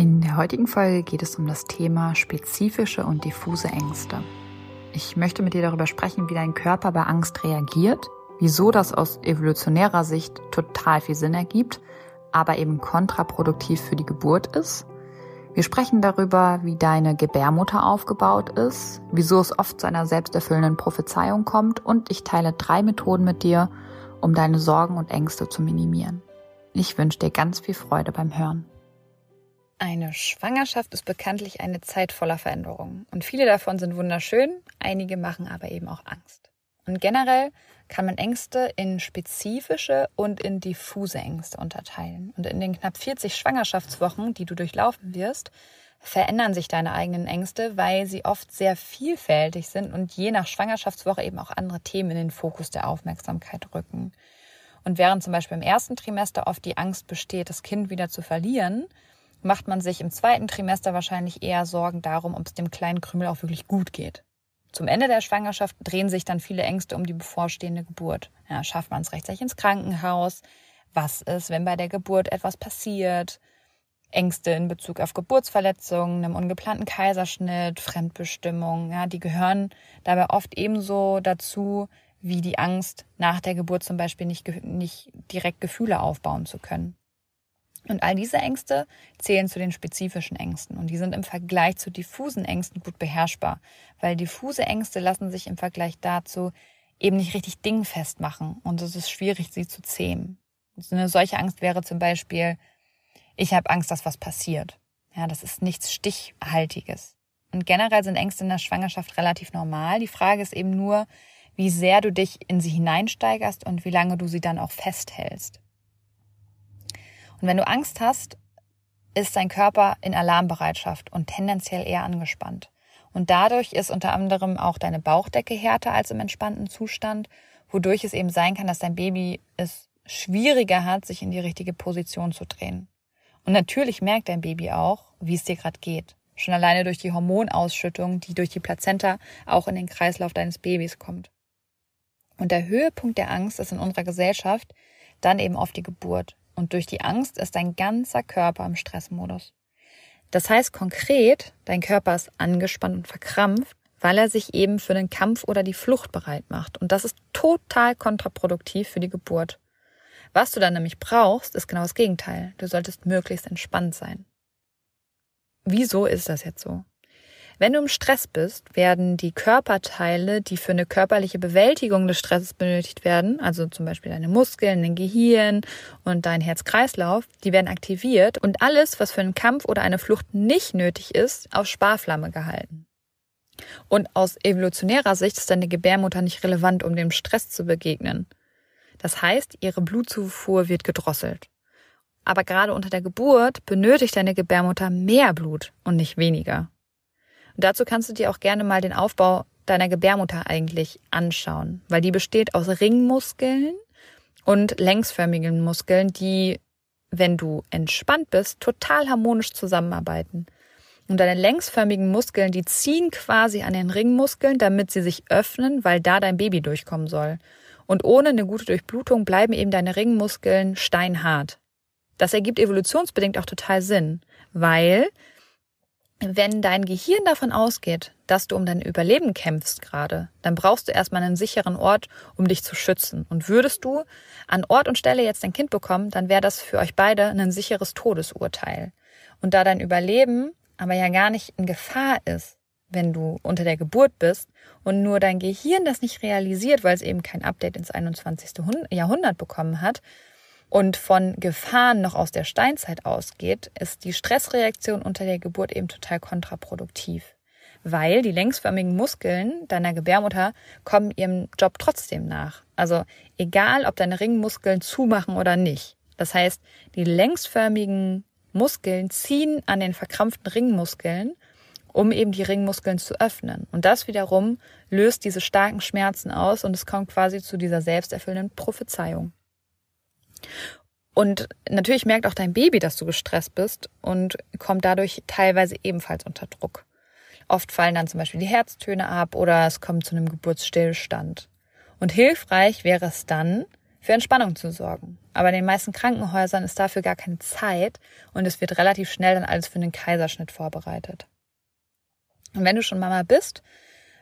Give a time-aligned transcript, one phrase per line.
[0.00, 4.22] In der heutigen Folge geht es um das Thema spezifische und diffuse Ängste.
[4.94, 9.18] Ich möchte mit dir darüber sprechen, wie dein Körper bei Angst reagiert, wieso das aus
[9.22, 11.82] evolutionärer Sicht total viel Sinn ergibt,
[12.32, 14.86] aber eben kontraproduktiv für die Geburt ist.
[15.52, 21.44] Wir sprechen darüber, wie deine Gebärmutter aufgebaut ist, wieso es oft zu einer selbsterfüllenden Prophezeiung
[21.44, 23.68] kommt und ich teile drei Methoden mit dir,
[24.22, 26.22] um deine Sorgen und Ängste zu minimieren.
[26.72, 28.64] Ich wünsche dir ganz viel Freude beim Hören.
[29.82, 33.06] Eine Schwangerschaft ist bekanntlich eine Zeit voller Veränderungen.
[33.12, 36.50] Und viele davon sind wunderschön, einige machen aber eben auch Angst.
[36.86, 37.50] Und generell
[37.88, 42.34] kann man Ängste in spezifische und in diffuse Ängste unterteilen.
[42.36, 45.50] Und in den knapp 40 Schwangerschaftswochen, die du durchlaufen wirst,
[45.98, 51.22] verändern sich deine eigenen Ängste, weil sie oft sehr vielfältig sind und je nach Schwangerschaftswoche
[51.22, 54.12] eben auch andere Themen in den Fokus der Aufmerksamkeit rücken.
[54.84, 58.20] Und während zum Beispiel im ersten Trimester oft die Angst besteht, das Kind wieder zu
[58.20, 58.86] verlieren,
[59.42, 63.28] macht man sich im zweiten Trimester wahrscheinlich eher Sorgen darum, ob es dem kleinen Krümel
[63.28, 64.24] auch wirklich gut geht.
[64.72, 68.30] Zum Ende der Schwangerschaft drehen sich dann viele Ängste um die bevorstehende Geburt.
[68.48, 70.42] Ja, schafft man es rechtzeitig ins Krankenhaus?
[70.92, 73.40] Was ist, wenn bei der Geburt etwas passiert?
[74.12, 79.70] Ängste in Bezug auf Geburtsverletzungen, einem ungeplanten Kaiserschnitt, Fremdbestimmung, ja, die gehören
[80.02, 81.88] dabei oft ebenso dazu,
[82.20, 86.96] wie die Angst, nach der Geburt zum Beispiel nicht, nicht direkt Gefühle aufbauen zu können.
[87.88, 88.86] Und all diese Ängste
[89.18, 93.60] zählen zu den spezifischen Ängsten und die sind im Vergleich zu diffusen Ängsten gut beherrschbar,
[94.00, 96.52] weil diffuse Ängste lassen sich im Vergleich dazu
[96.98, 100.38] eben nicht richtig dingfest machen und es ist schwierig, sie zu zähmen.
[100.76, 102.58] So eine solche Angst wäre zum Beispiel,
[103.36, 104.78] ich habe Angst, dass was passiert.
[105.14, 107.16] Ja, das ist nichts Stichhaltiges.
[107.52, 109.98] Und generell sind Ängste in der Schwangerschaft relativ normal.
[109.98, 111.06] Die Frage ist eben nur,
[111.56, 115.60] wie sehr du dich in sie hineinsteigerst und wie lange du sie dann auch festhältst.
[117.40, 118.36] Und wenn du Angst hast,
[119.14, 122.70] ist dein Körper in Alarmbereitschaft und tendenziell eher angespannt.
[123.12, 127.28] Und dadurch ist unter anderem auch deine Bauchdecke härter als im entspannten Zustand,
[127.68, 131.72] wodurch es eben sein kann, dass dein Baby es schwieriger hat, sich in die richtige
[131.72, 132.88] Position zu drehen.
[133.44, 136.16] Und natürlich merkt dein Baby auch, wie es dir gerade geht.
[136.36, 140.98] Schon alleine durch die Hormonausschüttung, die durch die Plazenta auch in den Kreislauf deines Babys
[140.98, 141.30] kommt.
[142.38, 144.72] Und der Höhepunkt der Angst ist in unserer Gesellschaft
[145.20, 146.36] dann eben oft die Geburt.
[146.60, 149.54] Und durch die Angst ist dein ganzer Körper im Stressmodus.
[150.30, 155.08] Das heißt konkret, dein Körper ist angespannt und verkrampft, weil er sich eben für den
[155.08, 156.78] Kampf oder die Flucht bereit macht.
[156.78, 159.58] Und das ist total kontraproduktiv für die Geburt.
[160.34, 162.52] Was du dann nämlich brauchst, ist genau das Gegenteil.
[162.58, 164.26] Du solltest möglichst entspannt sein.
[165.64, 166.84] Wieso ist das jetzt so?
[167.60, 172.54] Wenn du im Stress bist, werden die Körperteile, die für eine körperliche Bewältigung des Stresses
[172.54, 175.60] benötigt werden, also zum Beispiel deine Muskeln, dein Gehirn
[176.02, 180.32] und dein Herz-Kreislauf, die werden aktiviert und alles, was für einen Kampf oder eine Flucht
[180.32, 182.86] nicht nötig ist, auf Sparflamme gehalten.
[183.88, 188.26] Und aus evolutionärer Sicht ist deine Gebärmutter nicht relevant, um dem Stress zu begegnen.
[188.96, 191.48] Das heißt, ihre Blutzufuhr wird gedrosselt.
[192.24, 196.70] Aber gerade unter der Geburt benötigt deine Gebärmutter mehr Blut und nicht weniger.
[197.56, 202.00] Und dazu kannst du dir auch gerne mal den Aufbau deiner Gebärmutter eigentlich anschauen, weil
[202.00, 203.74] die besteht aus Ringmuskeln
[204.44, 206.60] und längsförmigen Muskeln, die,
[207.10, 210.46] wenn du entspannt bist, total harmonisch zusammenarbeiten.
[211.08, 216.00] Und deine längsförmigen Muskeln, die ziehen quasi an den Ringmuskeln, damit sie sich öffnen, weil
[216.00, 217.38] da dein Baby durchkommen soll.
[217.86, 221.58] Und ohne eine gute Durchblutung bleiben eben deine Ringmuskeln steinhart.
[222.16, 224.20] Das ergibt evolutionsbedingt auch total Sinn,
[224.52, 225.08] weil
[226.20, 230.92] wenn dein Gehirn davon ausgeht, dass du um dein Überleben kämpfst gerade, dann brauchst du
[230.92, 233.26] erstmal einen sicheren Ort, um dich zu schützen.
[233.28, 234.04] Und würdest du
[234.46, 237.52] an Ort und Stelle jetzt ein Kind bekommen, dann wäre das für euch beide ein
[237.52, 238.92] sicheres Todesurteil.
[239.40, 242.56] Und da dein Überleben aber ja gar nicht in Gefahr ist,
[242.88, 244.48] wenn du unter der Geburt bist
[244.82, 248.52] und nur dein Gehirn das nicht realisiert, weil es eben kein Update ins 21.
[248.90, 250.00] Jahrhundert bekommen hat
[250.70, 255.88] und von Gefahren noch aus der Steinzeit ausgeht, ist die Stressreaktion unter der Geburt eben
[255.88, 257.36] total kontraproduktiv.
[257.82, 260.52] Weil die längsförmigen Muskeln deiner Gebärmutter
[260.84, 262.62] kommen ihrem Job trotzdem nach.
[262.76, 263.04] Also
[263.36, 265.96] egal, ob deine Ringmuskeln zumachen oder nicht.
[266.16, 266.62] Das heißt,
[266.94, 271.34] die längsförmigen Muskeln ziehen an den verkrampften Ringmuskeln
[271.92, 273.66] um eben die Ringmuskeln zu öffnen.
[273.72, 274.58] Und das wiederum
[274.90, 279.32] löst diese starken Schmerzen aus und es kommt quasi zu dieser selbsterfüllenden Prophezeiung.
[281.14, 286.24] Und natürlich merkt auch dein Baby, dass du gestresst bist und kommt dadurch teilweise ebenfalls
[286.24, 286.86] unter Druck.
[287.48, 291.48] Oft fallen dann zum Beispiel die Herztöne ab oder es kommt zu einem Geburtsstillstand.
[291.98, 293.66] Und hilfreich wäre es dann,
[294.00, 295.18] für Entspannung zu sorgen.
[295.34, 298.00] Aber in den meisten Krankenhäusern ist dafür gar keine Zeit
[298.32, 301.26] und es wird relativ schnell dann alles für einen Kaiserschnitt vorbereitet.
[302.54, 303.62] Und wenn du schon Mama bist,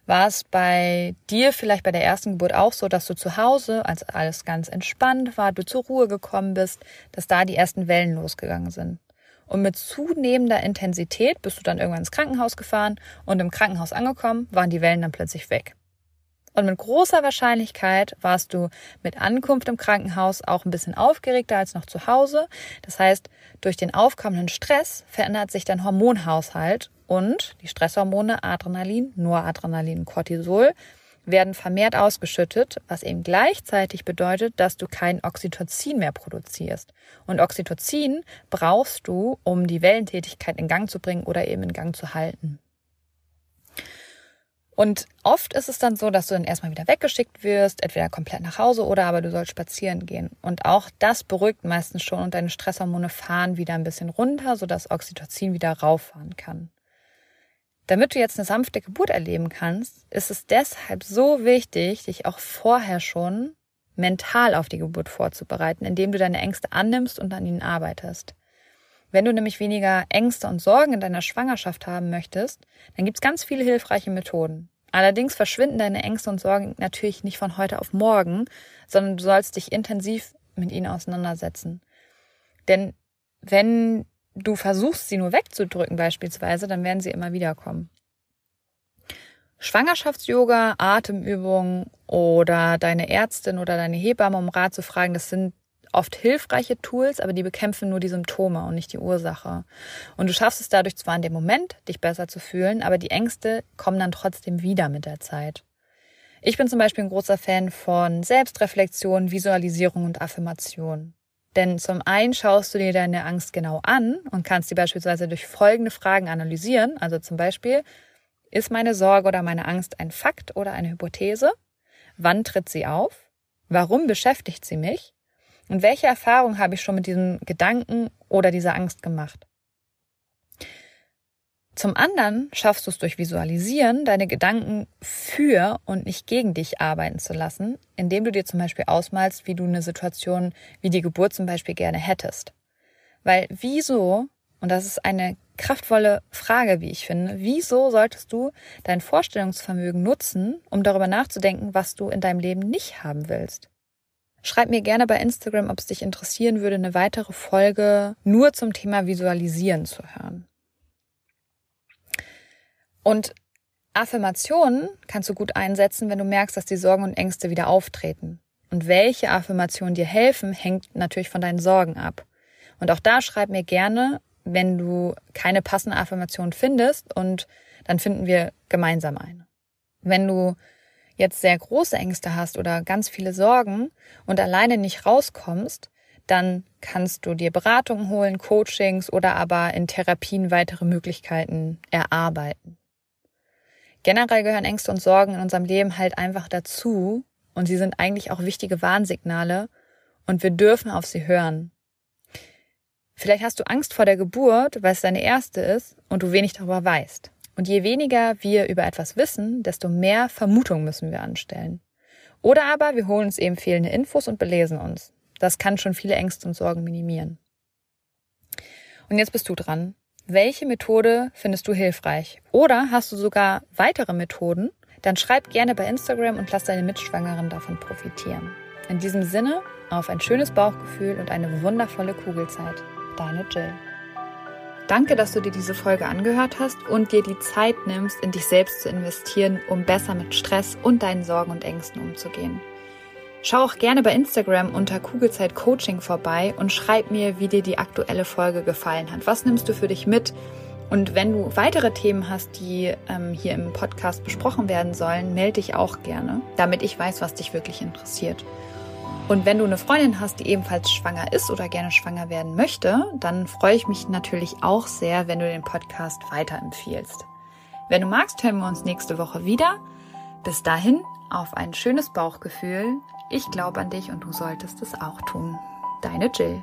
[0.08, 3.84] war es bei dir vielleicht bei der ersten Geburt auch so, dass du zu Hause,
[3.84, 6.80] als alles ganz entspannt war, du zur Ruhe gekommen bist,
[7.12, 8.98] dass da die ersten Wellen losgegangen sind.
[9.46, 12.96] Und mit zunehmender Intensität bist du dann irgendwann ins Krankenhaus gefahren
[13.26, 15.74] und im Krankenhaus angekommen, waren die Wellen dann plötzlich weg.
[16.54, 18.68] Und mit großer Wahrscheinlichkeit warst du
[19.02, 22.48] mit Ankunft im Krankenhaus auch ein bisschen aufgeregter als noch zu Hause.
[22.82, 23.28] Das heißt,
[23.60, 30.72] durch den aufkommenden Stress verändert sich dein Hormonhaushalt und die Stresshormone Adrenalin, Noradrenalin, Cortisol
[31.30, 36.92] werden vermehrt ausgeschüttet, was eben gleichzeitig bedeutet, dass du kein Oxytocin mehr produzierst.
[37.26, 41.94] Und Oxytocin brauchst du, um die Wellentätigkeit in Gang zu bringen oder eben in Gang
[41.94, 42.58] zu halten.
[44.78, 48.42] Und oft ist es dann so, dass du dann erstmal wieder weggeschickt wirst, entweder komplett
[48.42, 50.30] nach Hause oder aber du sollst spazieren gehen.
[50.40, 54.88] Und auch das beruhigt meistens schon und deine Stresshormone fahren wieder ein bisschen runter, sodass
[54.88, 56.70] Oxytocin wieder rauffahren kann.
[57.88, 62.38] Damit du jetzt eine sanfte Geburt erleben kannst, ist es deshalb so wichtig, dich auch
[62.38, 63.56] vorher schon
[63.96, 68.36] mental auf die Geburt vorzubereiten, indem du deine Ängste annimmst und an ihnen arbeitest.
[69.10, 72.66] Wenn du nämlich weniger Ängste und Sorgen in deiner Schwangerschaft haben möchtest,
[72.96, 74.68] dann gibt's ganz viele hilfreiche Methoden.
[74.90, 78.46] Allerdings verschwinden deine Ängste und Sorgen natürlich nicht von heute auf morgen,
[78.86, 81.80] sondern du sollst dich intensiv mit ihnen auseinandersetzen.
[82.68, 82.94] Denn
[83.40, 87.90] wenn du versuchst, sie nur wegzudrücken beispielsweise, dann werden sie immer wieder kommen.
[89.58, 95.52] Schwangerschafts-Yoga, Atemübungen oder deine Ärztin oder deine Hebamme um Rat zu fragen, das sind
[95.92, 99.64] oft hilfreiche Tools, aber die bekämpfen nur die Symptome und nicht die Ursache.
[100.16, 103.10] Und du schaffst es dadurch zwar in dem Moment, dich besser zu fühlen, aber die
[103.10, 105.64] Ängste kommen dann trotzdem wieder mit der Zeit.
[106.40, 111.14] Ich bin zum Beispiel ein großer Fan von Selbstreflexion, Visualisierung und Affirmation.
[111.56, 115.46] Denn zum einen schaust du dir deine Angst genau an und kannst sie beispielsweise durch
[115.46, 116.96] folgende Fragen analysieren.
[116.98, 117.82] Also zum Beispiel,
[118.50, 121.52] ist meine Sorge oder meine Angst ein Fakt oder eine Hypothese?
[122.16, 123.28] Wann tritt sie auf?
[123.68, 125.14] Warum beschäftigt sie mich?
[125.68, 129.46] Und welche Erfahrung habe ich schon mit diesem Gedanken oder dieser Angst gemacht?
[131.78, 137.20] Zum anderen schaffst du es durch Visualisieren, deine Gedanken für und nicht gegen dich arbeiten
[137.20, 141.34] zu lassen, indem du dir zum Beispiel ausmalst, wie du eine Situation wie die Geburt
[141.34, 142.52] zum Beispiel gerne hättest.
[143.22, 144.26] Weil wieso,
[144.60, 148.50] und das ist eine kraftvolle Frage, wie ich finde, wieso solltest du
[148.82, 153.70] dein Vorstellungsvermögen nutzen, um darüber nachzudenken, was du in deinem Leben nicht haben willst?
[154.42, 158.72] Schreib mir gerne bei Instagram, ob es dich interessieren würde, eine weitere Folge nur zum
[158.72, 160.46] Thema Visualisieren zu hören.
[163.02, 163.34] Und
[163.94, 168.40] Affirmationen kannst du gut einsetzen, wenn du merkst, dass die Sorgen und Ängste wieder auftreten.
[168.70, 172.26] Und welche Affirmationen dir helfen, hängt natürlich von deinen Sorgen ab.
[172.80, 177.46] Und auch da schreib mir gerne, wenn du keine passende Affirmation findest und
[177.84, 179.46] dann finden wir gemeinsam eine.
[180.02, 180.54] Wenn du
[181.18, 183.90] jetzt sehr große Ängste hast oder ganz viele Sorgen
[184.24, 185.90] und alleine nicht rauskommst,
[186.26, 192.78] dann kannst du dir Beratungen holen, Coachings oder aber in Therapien weitere Möglichkeiten erarbeiten.
[194.04, 198.30] Generell gehören Ängste und Sorgen in unserem Leben halt einfach dazu und sie sind eigentlich
[198.30, 199.68] auch wichtige Warnsignale
[200.26, 201.72] und wir dürfen auf sie hören.
[203.14, 206.52] Vielleicht hast du Angst vor der Geburt, weil es deine erste ist und du wenig
[206.52, 207.32] darüber weißt.
[207.58, 211.80] Und je weniger wir über etwas wissen, desto mehr Vermutungen müssen wir anstellen.
[212.40, 215.12] Oder aber wir holen uns eben fehlende Infos und belesen uns.
[215.40, 217.38] Das kann schon viele Ängste und Sorgen minimieren.
[219.10, 219.96] Und jetzt bist du dran.
[220.28, 222.40] Welche Methode findest du hilfreich?
[222.52, 224.70] Oder hast du sogar weitere Methoden?
[225.02, 228.52] Dann schreib gerne bei Instagram und lass deine Mitschwangeren davon profitieren.
[228.88, 232.76] In diesem Sinne, auf ein schönes Bauchgefühl und eine wundervolle Kugelzeit.
[233.16, 233.72] Deine Jill.
[234.88, 238.46] Danke, dass du dir diese Folge angehört hast und dir die Zeit nimmst, in dich
[238.46, 242.58] selbst zu investieren, um besser mit Stress und deinen Sorgen und Ängsten umzugehen.
[243.42, 247.78] Schau auch gerne bei Instagram unter Kugelzeit Coaching vorbei und schreib mir, wie dir die
[247.78, 249.26] aktuelle Folge gefallen hat.
[249.26, 250.32] Was nimmst du für dich mit?
[250.90, 255.60] Und wenn du weitere Themen hast, die ähm, hier im Podcast besprochen werden sollen, melde
[255.60, 258.42] dich auch gerne, damit ich weiß, was dich wirklich interessiert.
[259.28, 263.04] Und wenn du eine Freundin hast, die ebenfalls schwanger ist oder gerne schwanger werden möchte,
[263.14, 267.26] dann freue ich mich natürlich auch sehr, wenn du den Podcast weiterempfiehlst.
[267.90, 269.76] Wenn du magst, hören wir uns nächste Woche wieder.
[270.44, 272.86] Bis dahin auf ein schönes Bauchgefühl.
[273.28, 275.58] Ich glaube an dich und du solltest es auch tun.
[276.00, 276.62] Deine Jill.